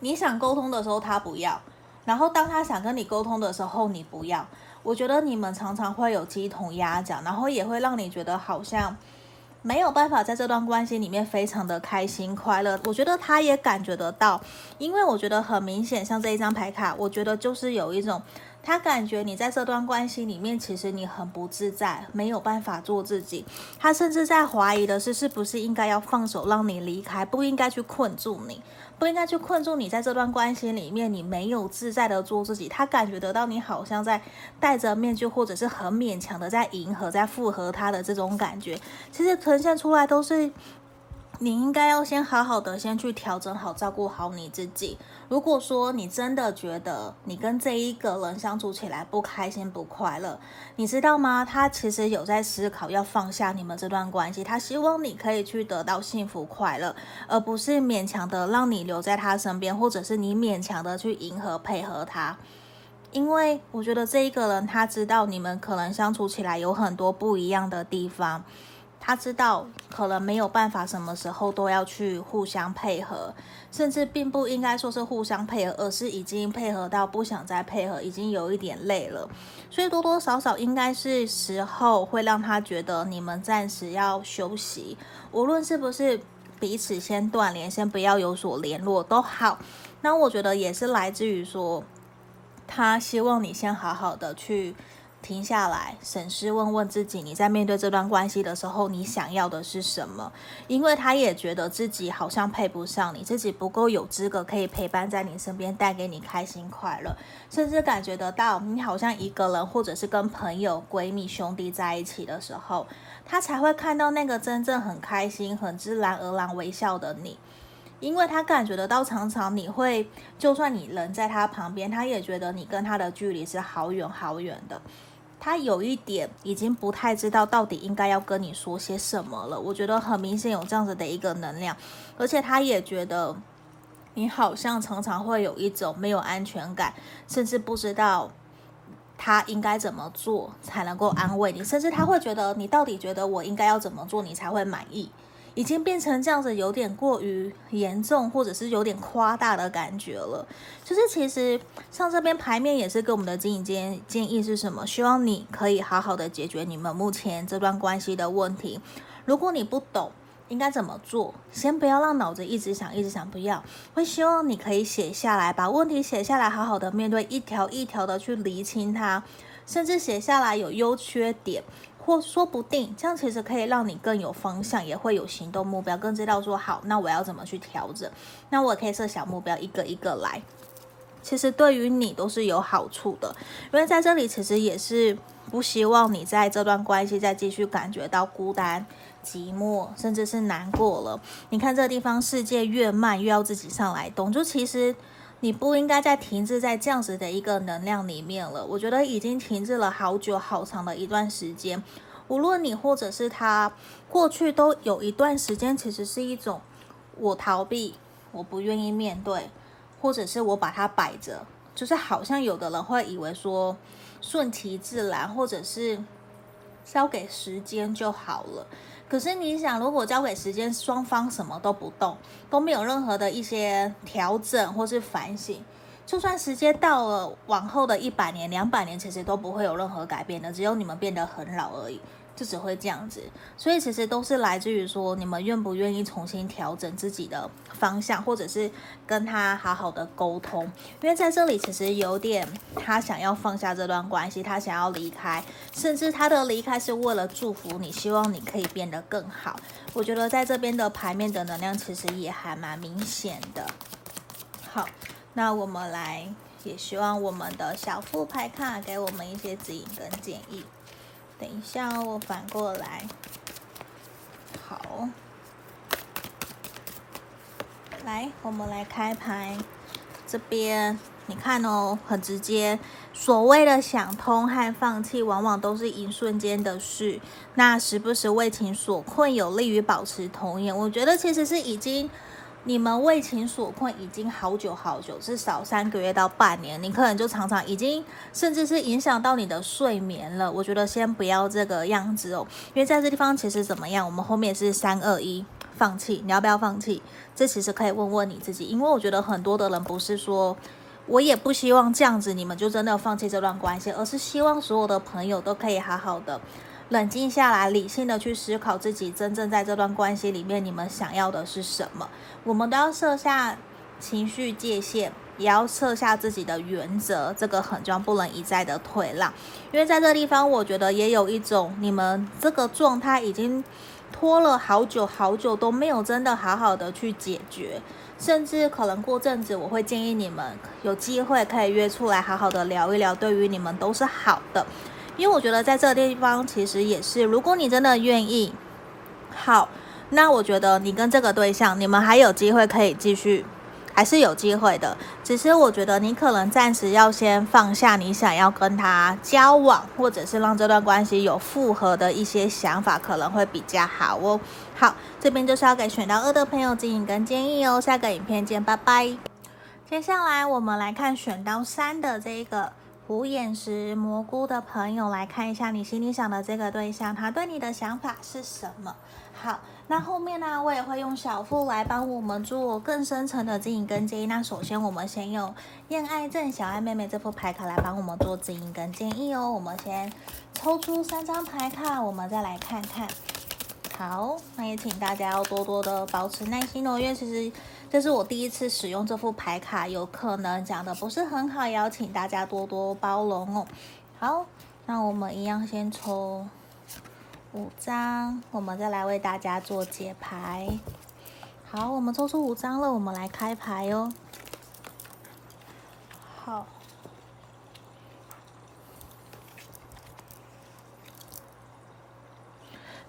[0.00, 1.60] 你想沟通的时候他不要，
[2.06, 4.46] 然后当他想跟你沟通的时候你不要。
[4.82, 8.96] 我觉得你们常常会有鸡同鸭讲，然后也会让你觉得好像。
[9.66, 14.40] 没有办法在这段关系里面非常的开心快乐，我觉得他也感觉得到，
[14.78, 18.22] 因为我觉得很明显，像这一张牌卡，我觉得就是有一种。
[18.66, 23.44] 他感觉你在这段关系里面，其实你很不自在，没有办法做自己。
[23.78, 28.60] 他甚至在怀疑的是，是不是应该要放手让你离开，不应该去困住你，
[28.98, 29.88] 不应该去困住你。
[29.88, 32.68] 在这段关系里面，你没有自在的做自己。
[32.68, 34.20] 他感觉得到你好像在
[34.58, 38.76] 戴着面具，或者是很勉强的在迎合、在附和他的这种感觉，
[39.12, 40.50] 其实呈现出来都是。
[41.38, 44.96] 你应该要先好好的先去调整好，照顾好你自己。
[45.28, 50.38] 如果说你真的觉得你跟这一个人相处起来不开心、不快乐，
[50.76, 51.44] 你知道吗？
[51.44, 56.96] 他其实有在思考要放下你们这段关系，他希望你可以去得到幸福快乐，
[57.28, 62.38] 而不是勉强的让你留在他身边，或者是你勉强的去迎合配合他。
[63.12, 68.42] 因为我觉得这一个人他知道你们可能相处起来有很多不一样的地方。
[69.06, 73.32] 他知道可能没有办法，什么时候都要去互相配合，
[73.70, 79.28] 甚至并不应该说是互相配合，而是已经配合到不想再配合，已经有一点累了。
[79.70, 84.98] 所以多多少少应该是时候会让他觉得你们暂时要休息，
[85.30, 86.20] 无论是不是
[86.58, 89.60] 彼此先断联，先不要有所联络都好。
[90.00, 91.84] 那我觉得也是来自于说，
[92.66, 94.74] 他希望你先好好的去。
[95.26, 100.32] 停下来，审视，问问自己，你在面对这段关系的时候，你想要的是什么？
[100.68, 107.12] 因为他也觉得自己好像配不上你，自己不够有资格可以陪伴在你身边，带给你开心快乐，
[107.50, 112.86] 甚至感觉得到你好像一个人，或者是跟朋友、闺蜜、兄弟在一起的时候，
[113.24, 117.36] 他才会看到那个真正很开心、很自然而然微笑的你。
[117.98, 120.06] 因为他感觉得到，常常你会，
[120.38, 124.80] 就算你人在他旁边，他也觉得你跟他的距离是好远好远的。
[125.38, 129.58] 他有一点已经不太知道到底应该要跟你说些什么了。
[129.60, 131.76] 我觉得很明显有这样子的一个能量，
[132.18, 133.36] 而且他也觉得
[134.14, 136.92] 你好像常常会有一种没有安全感，
[137.28, 138.30] 甚至不知道
[139.18, 145.10] 他应该怎么做才能够安慰你，甚至他会觉得你到底觉得我应该要怎么做你才会满意。
[145.56, 150.46] 已经变成这样子，有点过于严重，或者是有点夸大的感觉了。
[150.84, 151.58] 就是其实
[151.90, 154.86] 像这边牌面也是给我们的经营建建议是什么？
[154.86, 158.78] 希望你可以好好的解决你们目前这段关系的问题。
[159.24, 160.12] 如果你不懂
[160.48, 163.64] 应该怎么做，先不要让脑子一直想，一直想，不要。
[163.94, 169.22] 会希望你可以写下来，把问题写下来，好好的面对，一条一条的去厘清它，
[169.66, 171.64] 甚至写下来有优缺点。
[172.06, 178.08] 或说不定，这样其实可以让你更有方向，也会有行动目标，更知道说好，那我要怎么去调整？
[178.50, 180.40] 那我可以设小目标，一个一个来。
[181.20, 183.34] 其实对于你都是有好处的，
[183.72, 185.18] 因为在这里其实也是
[185.50, 188.86] 不希望你在这段关系再继续感觉到孤单、
[189.24, 191.20] 寂寞，甚至是难过了。
[191.50, 194.94] 你看这个地方，世界越慢越要自己上来动，就其实。
[195.46, 198.66] 你不应该再停滞在这样子的一个能量里面了。
[198.66, 201.80] 我觉得已经停滞了好久好长的一段时间。
[202.26, 203.72] 无论你或者是他，
[204.08, 206.60] 过去都有一段时间，其实是一种
[207.16, 207.94] 我逃避，
[208.32, 209.48] 我不愿意面对，
[210.02, 213.76] 或者是我把它摆着，就是好像有的人会以为说
[214.20, 216.02] 顺其自然，或者是
[216.84, 218.66] 交给时间就好了。
[219.08, 222.16] 可是你想，如果交给时间，双方什么都不动，
[222.50, 225.64] 都没有任何的一些调整或是反省，
[226.04, 232.00] 就算时间到了往后的一百年、两百年，其实都不会有任何改变的，只有你们变得很老而已。
[232.36, 233.22] 就只会这样子，
[233.56, 238.70] 所以其实都是来自于说你们愿不愿意重新调整自己的方向，或者是
[239.06, 240.70] 跟他好好的沟通。
[241.00, 249.58] 因为在这里其实有点他想要放下这段关系，他想要离开，甚至他的离开是为了祝福你，希望你可以变得更好。
[249.94, 253.66] 我觉得在这边的牌面的能量其实也还蛮明显的。
[254.70, 254.86] 好，
[255.32, 256.28] 那我们来，
[256.64, 260.62] 也希望我们的小副牌卡给我们一些指引跟建议。
[261.38, 263.06] 等一下，我反过来。
[264.66, 265.08] 好，
[268.04, 269.56] 来，我们来开牌，
[270.26, 272.78] 这边你看哦，很直接。
[273.12, 277.20] 所谓的想通和放弃，往往都是一瞬间的事。
[277.54, 280.76] 那时不时为情所困，有利于保持童颜。
[280.76, 282.10] 我觉得其实是已经。
[282.68, 290.50] 你们为情所困已经好久好久，至少三个月到半年，你可能就常常已经甚至是影响到你的睡眠了。
[290.50, 297.00] 我觉得先不要这个样子哦，因为在这地方其实怎么样，我们后面是三二一，放弃，你要不要放弃？
[297.36, 300.56] 这其实可以问问你自己，因为我觉得很多的人不是说，
[301.06, 306.40] 我也不希望这样子，你们就真的放弃这段关系，而是希望所有的朋友都可以好好的。
[306.90, 312.08] 冷静下来，理性的去思考自己真正在这段关系里面，你们想要的是什么？
[312.44, 313.56] 我们都要设下
[313.98, 319.32] 情绪界限，也要设下自己的原则，这个很重要，不能一再的退让。
[319.72, 323.64] 因为在这地方，我觉得也有一种你们这个状态已经
[324.12, 327.82] 拖了好久好久都没有真的好好的去解决，
[328.16, 334.64] 甚至可能过阵子，我会建议你们有机会可以约出来好好的聊一聊，对于你们都是好的。
[335.16, 338.54] 因为我觉得在这个地方其实也是，如果你真的愿意，
[339.34, 339.68] 好，
[340.10, 343.44] 那我觉得你跟这个对象，你们还有机会可以继续，
[343.94, 344.96] 还是有机会的。
[345.24, 354.38] 只是我觉得你可能暂时要先放下你想要跟他交往，或者是让这段关系有复合的一些想法，可能会比较好哦。
[354.76, 357.80] 好，这边就是要给选到二的朋友指引跟建议哦。
[357.80, 359.16] 下个影片见，拜拜。
[359.88, 362.72] 接下来我们来看选到三的这一个。
[363.06, 368.96] 虎眼石蘑菇的朋友来看一下你心里想的这个对象，他对你的想法是什么？
[369.32, 374.26] 好，那后面呢，我也会用小腹来帮我们做更深层的指引跟建议。
[374.26, 375.54] 那首先，我们先用
[375.86, 379.52] 恋爱症小爱妹妹这副牌卡来帮我们做指引跟建议哦。
[379.52, 380.12] 我们先
[380.54, 383.06] 抽出三张牌卡，我们再来看看。
[383.96, 387.52] 好，那也请大家要多多的保持耐心哦，因为其实。
[387.88, 393.66] 这是我第一次使用这副牌卡，有可能讲的不是很好，邀请大家多多包容哦。
[394.18, 394.46] 好，
[394.86, 396.46] 那我们一样先抽
[397.52, 400.68] 五张，我们再来为大家做解牌。
[401.70, 404.12] 好，我们抽出五张了，我们来开牌哦。
[406.44, 406.66] 好。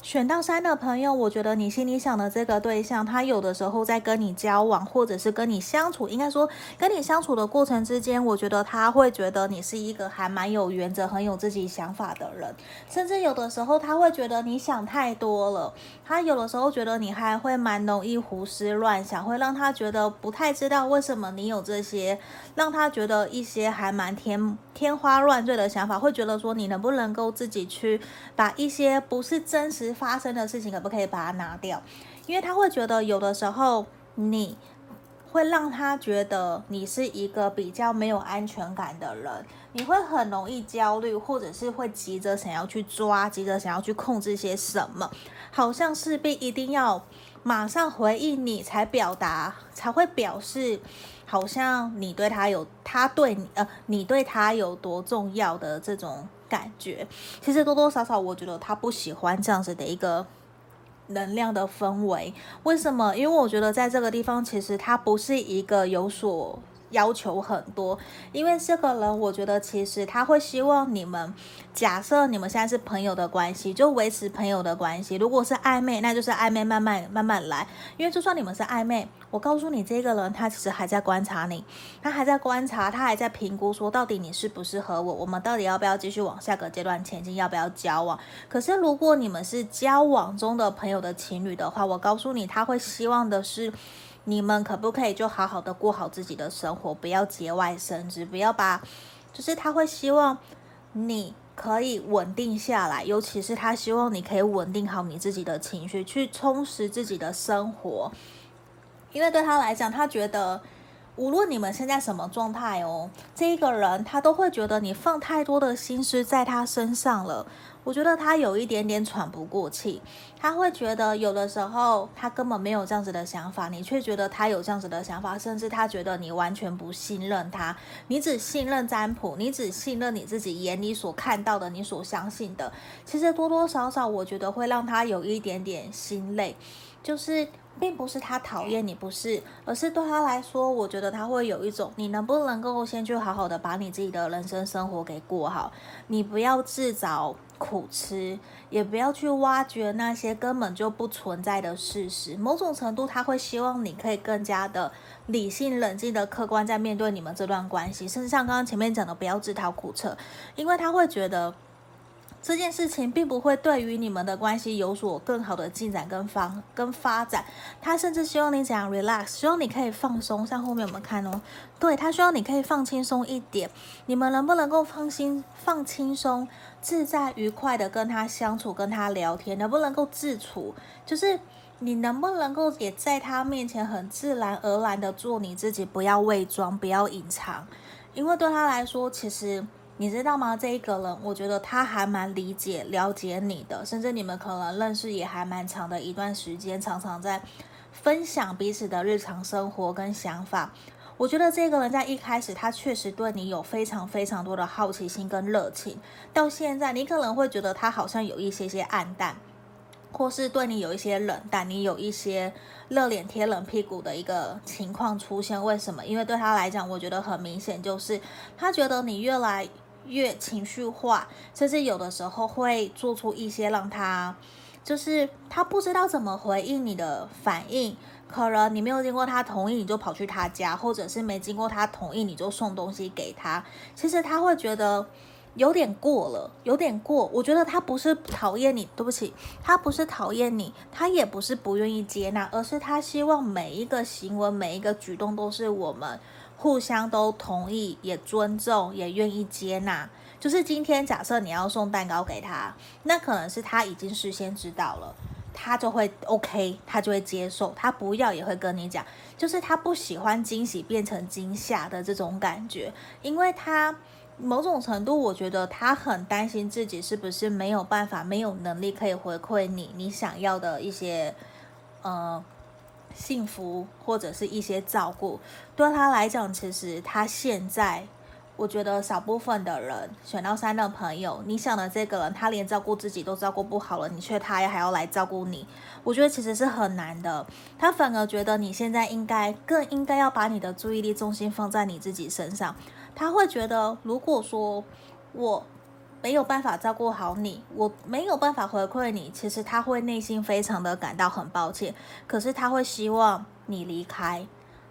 [0.08, 12.56] 选到三的朋友，我觉得你心里想的这个对象，他有的时候在跟你交往，或者是跟你相处，应该说跟你相处的过程之间，我觉得他会觉得你是一个还蛮有原则、很有自己想法的人，
[12.90, 15.74] 甚至有的时候他会觉得你想太多了，
[16.06, 22.18] 他有的时候觉得你还会蛮容易胡思乱想，会让他觉得不太知道为什么你有这些，
[22.56, 28.00] 让他觉得一些还蛮天天花乱坠的想法，会觉得说你能不能够自己去
[28.36, 29.92] 把一些不是真实。
[29.92, 31.82] 发生的事情可不可以把它拿掉？
[32.28, 34.56] 因为他会觉得有的时候你
[35.32, 45.10] 会让他觉得你是一个比较没有安全感的人，你会很容易焦虑，或者是会急着想要去抓，急着想要去控制些什么，
[45.50, 47.04] 好像势必一定要
[47.42, 50.80] 马上回应你才表达，才会表示
[51.28, 56.28] 好像你对他有，他对你呃，你对他有多重要的这种。
[56.50, 57.06] 感觉
[57.42, 60.26] 其实多多少少，我觉得他不喜欢这样子的一个
[61.08, 62.34] 能量的氛围。
[62.64, 63.14] 为什么？
[63.18, 66.58] 因为我觉得在这个地方，其实他不是一个有所。
[66.92, 67.98] 要求很多，
[68.32, 71.34] 因为这个人，我觉得其实他会希望你们，
[71.74, 75.16] 假设你们现在是朋友的关系，就维持朋友的关系。
[75.16, 77.68] 如果是暧昧，那就是暧昧，慢慢慢慢来。
[77.98, 81.64] 因为就算你们是暧昧，我告诉你，这个人他其实还在观察你，
[82.02, 88.18] 他还在观察，他还在评估，说到底你适不适合我，我们到底要不要继续往下个阶段前进，要不要交往？
[88.48, 93.74] 可是如果你们是交往中的朋友的情侣的话，我告诉你，他会希望的是。
[94.30, 98.82] 你们可不可以就好好的过好自己的生活，不要节外生枝，不要把，
[99.32, 100.38] 就是他会希望
[100.92, 108.12] 你可以稳定下来，尤其是他希望你可以稳定好你自己的情绪，去充实自己的生活，
[109.14, 110.62] 因为对他来讲，他觉得
[111.16, 117.48] 无论你们现在什么状态哦，这一个人他都会觉得你放太多的心思在他身上了。
[117.88, 120.02] 我觉得他有一点点喘不过气，
[120.38, 127.74] 他会觉得有的时候他根本没有这样子的想法，你却觉得他有这样子的想法，甚至他觉得你完全不信任他，
[128.10, 132.74] 你只信任占卜，你只信任你自己眼里所看到的，你所相信的，
[133.06, 136.58] 其实多多少少我觉得会让他有一点点心累。
[137.02, 137.48] 就是
[137.80, 145.72] 并不是他讨厌你，不是，而是对他来说，我觉得他会有一种，你能不能够先去好好的把你自己的人生生活给过好，
[146.08, 148.38] 你不要自找苦吃，
[148.70, 152.36] 也不要去挖掘那些根本就不存在的事实。
[152.38, 154.92] 某种程度，他会希望你可以更加的
[155.28, 160.16] 理性、冷静的客观在面对你们这段关系，甚至像刚刚前面讲的，不要自讨苦吃，
[160.56, 161.54] 因为他会觉得。
[162.40, 167.44] 这件事情并不会对于你们的关系有所更好的进展跟方跟发展，
[167.82, 170.48] 他甚至希望你怎样 relax，希望你可以放松。
[170.48, 171.42] 像后面我们看哦，
[171.78, 173.70] 对，他希望你可以放轻松一点。
[174.06, 176.48] 你们能不能够放心、放轻松、
[176.80, 179.58] 自在、愉快的跟他相处、跟他聊天？
[179.58, 180.74] 能不能够自处？
[181.06, 181.38] 就是
[181.80, 187.68] 你能不能够也在他面前很自然而然的做你自己，不要伪装，不要隐藏，
[188.14, 189.66] 因为对他来说，其实。
[190.00, 190.56] 你知道吗？
[190.56, 197.42] 这一个人，我觉得他还蛮理解、了解你的，甚至你们可能认识也还蛮长的一段时间，常常在
[197.92, 200.72] 分享彼此的日常生活跟想法。
[201.18, 206.00] 我觉得这个人在一开始，他确实对你有非常非常多的好奇心跟热情。
[206.32, 209.36] 到现在，你可能会觉得他好像有一些些暗淡，
[210.12, 212.54] 或是对你有一些冷淡，你有一些
[212.88, 215.62] 热脸贴冷屁股的一个情况出现。
[215.66, 216.06] 为什么？
[216.06, 218.22] 因为对他来讲，我觉得很明显，就是
[218.56, 219.68] 他觉得你越来。
[220.08, 224.36] 越情绪化，甚至有的时候会做出一些让他，
[224.84, 227.96] 就是他不知道怎么回应你的反应。
[228.28, 233.64] 可能你没有经过他同意，你就跑去他家，或者是没经过他同意，你就送东西给他。
[233.96, 235.08] 其实他会觉得
[235.56, 237.30] 有点过了，有点过。
[237.32, 239.34] 我觉得他不是讨厌你，对不起，
[239.64, 246.20] 他不是讨厌你，他也不是不愿意接纳，而是他希望每一个行为、每一个举动都是我们。
[246.58, 250.10] 互相都同意，也尊重，也愿意接纳。
[250.40, 255.16] 就是今天，假设你要送蛋糕给他，那可能是他已经事先知道了，
[255.54, 257.74] 他就会 OK，他就会接受。
[257.76, 259.06] 他不要也会跟你讲，
[259.38, 263.96] 就是他不喜欢惊喜变成惊吓的这种感觉，因为他
[264.38, 271.36] 某种程度，我觉得他很担心自己是不是没有办法、没有能力可以回馈你你想要的一些，
[272.02, 272.44] 呃。
[273.18, 275.40] 幸福或者是一些照顾，
[275.76, 278.08] 对他来讲，其实他现在，
[278.56, 285.68] 我觉得少部分的人选到三的朋友，你想的这个人，他连照顾自己都照顾不好了，你却他还要来照顾你，
[286.04, 287.46] 我觉得其实是很难的。
[287.80, 292.76] 他反而觉得你现在应该更应该要把你的注意力重心放在你自己身上。
[293.16, 294.84] 他会觉得，如果说
[295.34, 295.64] 我。
[296.22, 299.30] 没有办法照顾好你，我没有办法回馈你。
[299.34, 301.94] 其实他会内心非常的感到很抱歉，
[302.26, 304.46] 可是他会希望你离开。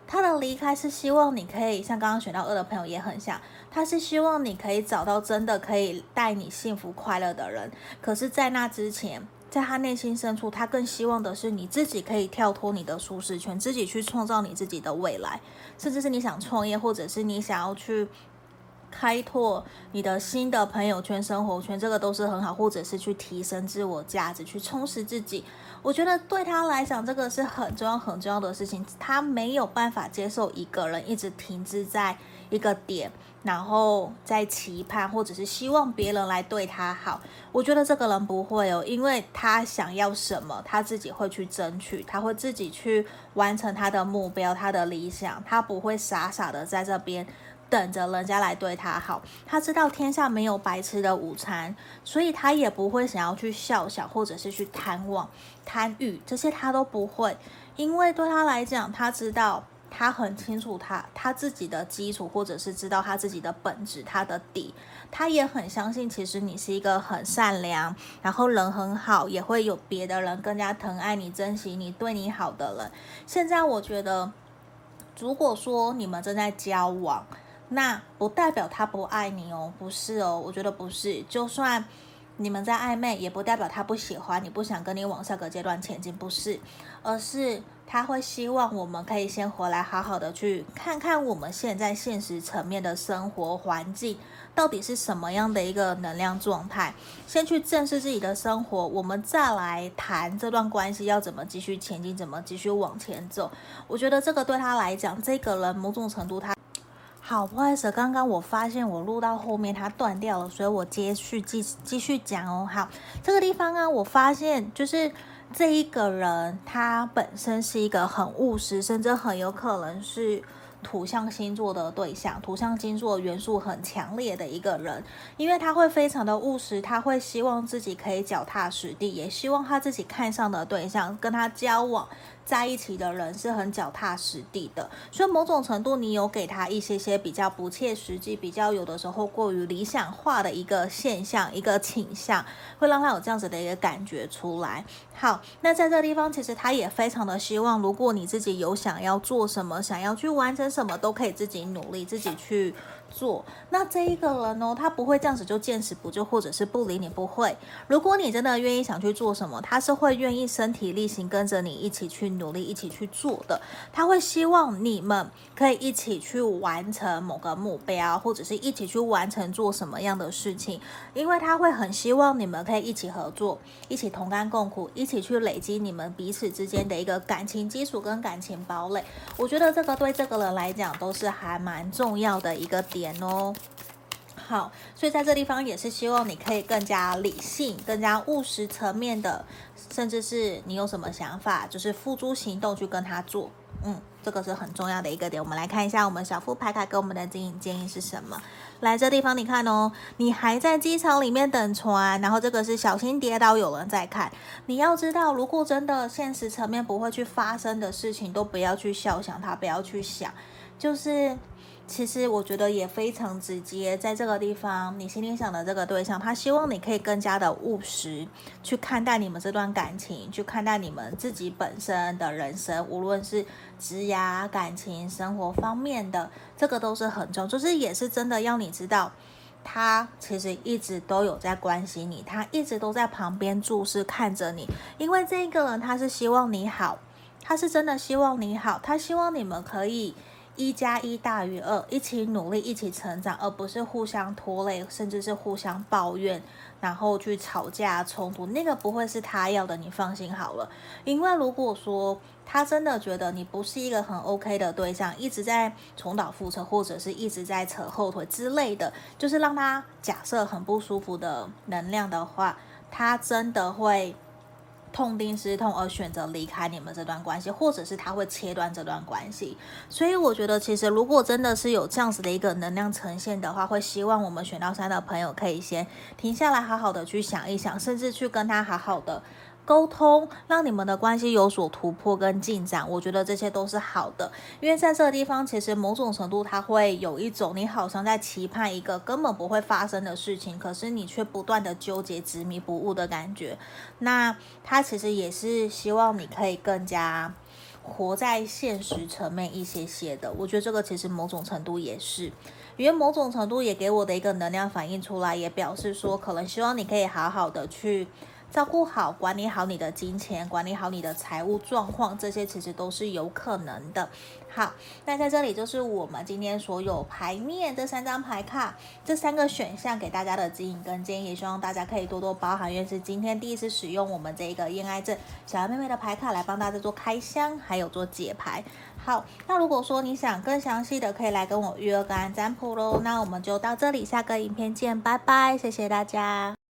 [0.07, 7.71] 他的离开是希望你可以像刚刚选到二的朋友也很像，他是希望你可以找到真的可以带你幸福快乐的人。
[8.01, 15.41] 可是，在那之前，在他内心深处，他更希望的是你自己可以跳脱你的舒适圈，自己去创造你自己的未来，
[15.77, 18.07] 甚至是你想创业，或者是你想要去。
[18.99, 25.45] 开拓你的新的朋友圈、生活圈，这个都是很好，或者是去提升自我价值、去充实自己。
[25.83, 28.85] 我觉得对他来讲，这个是很重要、很重要的事情。
[28.99, 32.17] 他没有办法接受一个人一直停滞在
[32.49, 37.21] 一个点，然后在期盼或者是希望别人来对他好。
[37.53, 47.27] 我觉得这个人不会哦，因为他想要什么，他自己会去争取，他会自己去完成他的目标、他的理想，他不会傻傻的在这边。
[47.69, 55.29] 等着人家来对他好，他知道天下没有白吃的午餐，所以他也不会想要去笑笑，或者是去贪望、
[55.65, 57.37] 贪欲，这些他都不会，
[57.77, 64.73] 因为对他来讲，他知道他很清楚他他自己的基础，或者是知道他自己的本质，他的底，
[65.11, 72.93] 他也很相信，其实你是一个很善良，然后人很好，也会有别的人更加疼爱你、珍惜你、对你好的人。
[73.27, 74.31] 现在我觉得，
[75.19, 77.27] 如果说你们正在交往，
[77.69, 81.23] 那不代表他不爱你哦，不是哦，我觉得不是。
[81.29, 81.85] 就算
[82.37, 86.61] 你们在暧昧，也不代表他不喜欢你，不想跟你往下个阶段前进，不是。
[87.03, 94.19] 而是他会希望我们可以先回来，好好的去看看我们现在现实层面的生活环境
[94.57, 96.93] 到底是什么样的一个能量状态，
[97.29, 103.51] 先去正视自己的生活，我们再来谈这段关系要怎么继续前进，怎么继续往前走。
[103.87, 106.56] 我觉得这个对他来讲，这个人某种程度他。
[107.29, 112.65] 好，不好意思，刚刚我发现我录到后面它断掉了，所以我接续继继续讲哦。
[112.73, 112.89] 好，
[113.21, 115.11] 这个地方啊，我发现就是
[115.53, 120.41] 这一个人他本身是一个很务实，甚至很有可能是
[120.85, 125.03] 土象星座的对象，土象星座元素很强烈的一个人，
[125.37, 132.07] 因为他会非常的务实，他会希望自己可以脚踏实地，也希望他自己看上的对象跟他交往
[132.47, 142.47] 在一起的人是很脚踏实地的，所以某种程度你有给他一些些比较不切实际、比较有的时候过于理想化的一个现象、一个倾向，
[142.79, 144.85] 会让他有这样子的一个感觉出来。
[145.13, 152.73] 好，那在这个地方，其实他也非常的希望，如果你自己有想要做什么、想要去完成什么，都可以自己努力、自己去
[153.11, 153.43] 做。
[153.71, 157.57] 那这一个人呢，他不会这样子就见死不救，或者是不理你，不会。
[157.89, 163.61] 如果你真的愿意想去做什么，他是会愿意身体力行跟着你一起去努力、一起去做的。
[163.93, 170.79] 他会希望你们可以一起去完成某个目标，或者是一起去完成做什么样的事情，
[171.15, 175.07] 因为他会很希望你们可以一起合作，一起同甘共苦，一。
[175.07, 179.05] 起去累积你们彼此之间的一个感情基础跟感情堡垒，
[179.37, 183.55] 我觉得这个对这个人来讲都是还蛮重要的一个点哦。
[184.49, 189.45] 好，所以在这地方也是希望你可以更加理性、更加务实层面的，
[189.93, 193.51] 甚至是你有什么想法，就是付诸行动去跟他做。
[193.85, 195.43] 嗯，这个是很重要的一个点。
[195.43, 198.41] 我们来看一下我们小副牌卡给我们的经营建议是什么。
[198.81, 204.31] 来这地方，你看哦，你还在机场里面等船，然后这个是小心跌倒，有人在看。
[204.67, 210.33] 你要知道，如果真的现实层面不会去发生的事情，都不要去笑想它，不要去想，
[210.79, 211.37] 就是。
[211.89, 218.27] 其实我觉得也非常直接，在这个地方，你心里想的这个对象，他希望你可以更加的务实
[218.61, 223.47] 去看待你们这段感情，去看待你们自己本身的人生，无论是
[223.79, 229.13] 职涯、感情、生活方面的，这个都是很重，就是也是真的要你知道，
[229.63, 234.69] 他其实一直都有在关心你，他一直都在旁边注视看着你，
[234.99, 236.99] 因为这个人他是希望你好，
[237.45, 240.17] 他是真的希望你好，他希望你们可以。
[240.57, 246.43] 一加一大于二，一起努力，一起成长，而不是互相拖累，甚至是互相抱怨，
[246.81, 250.69] 然后去吵架冲突，那个不会是他要的，你放心好了。
[251.05, 262.57] 因为如果说他真的觉得你不是一个很 OK 的对象，一直在重蹈覆辙，或者是一直在扯后腿之类的，就是让他假设很不舒服的能量的话，
[262.91, 264.15] 他真的会。
[264.97, 269.55] 痛定思痛而选择离开你们这段关系，或者是他会切断这段关系。
[269.91, 275.87] 所以我觉得，其实如果真的是有这样子的一个能量呈现的话，会希望我们选到三的朋友可以先
[276.17, 279.23] 停下来，好好的去想一想，甚至去跟他好好的。
[279.67, 284.31] 沟通，让你们的关系有所突破跟进展，我觉得这些都是好的。
[284.61, 293.59] 因为在这个地方，其实某种程度，它会有一种你好像在期盼一个根本不会发生的事情，可是你却不断的纠结、执迷不悟的感觉。
[293.99, 297.35] 那他其实也是希望你可以更加
[297.83, 300.33] 活在现实层面一些些的。
[300.39, 302.33] 我觉得这个其实某种程度也是，
[302.77, 308.07] 因为某种程度也给我的一个能量反映出来，也表示说，可能希望你可以好好的去。
[308.57, 314.09] 照顾好，管理好你的金钱，管理好你的财务状况，这些其实都是有可能的。
[314.49, 314.73] 好，
[315.05, 322.73] 那在这里就是我们今天所有牌面这三张牌卡，这三个选项给大家的指引跟建议，希望大家可以多多包涵。
[322.73, 328.65] 因为是今天第一次使用我们这个恋爱镇小羊妹妹的牌卡来帮大家做开箱，还有做解牌。
[329.05, 333.03] 好，那如果说你想更详细的，可以来跟我预约个案占卜喽。
[333.05, 336.66] 那我们就到这里，下个影片见，拜拜，谢谢大家。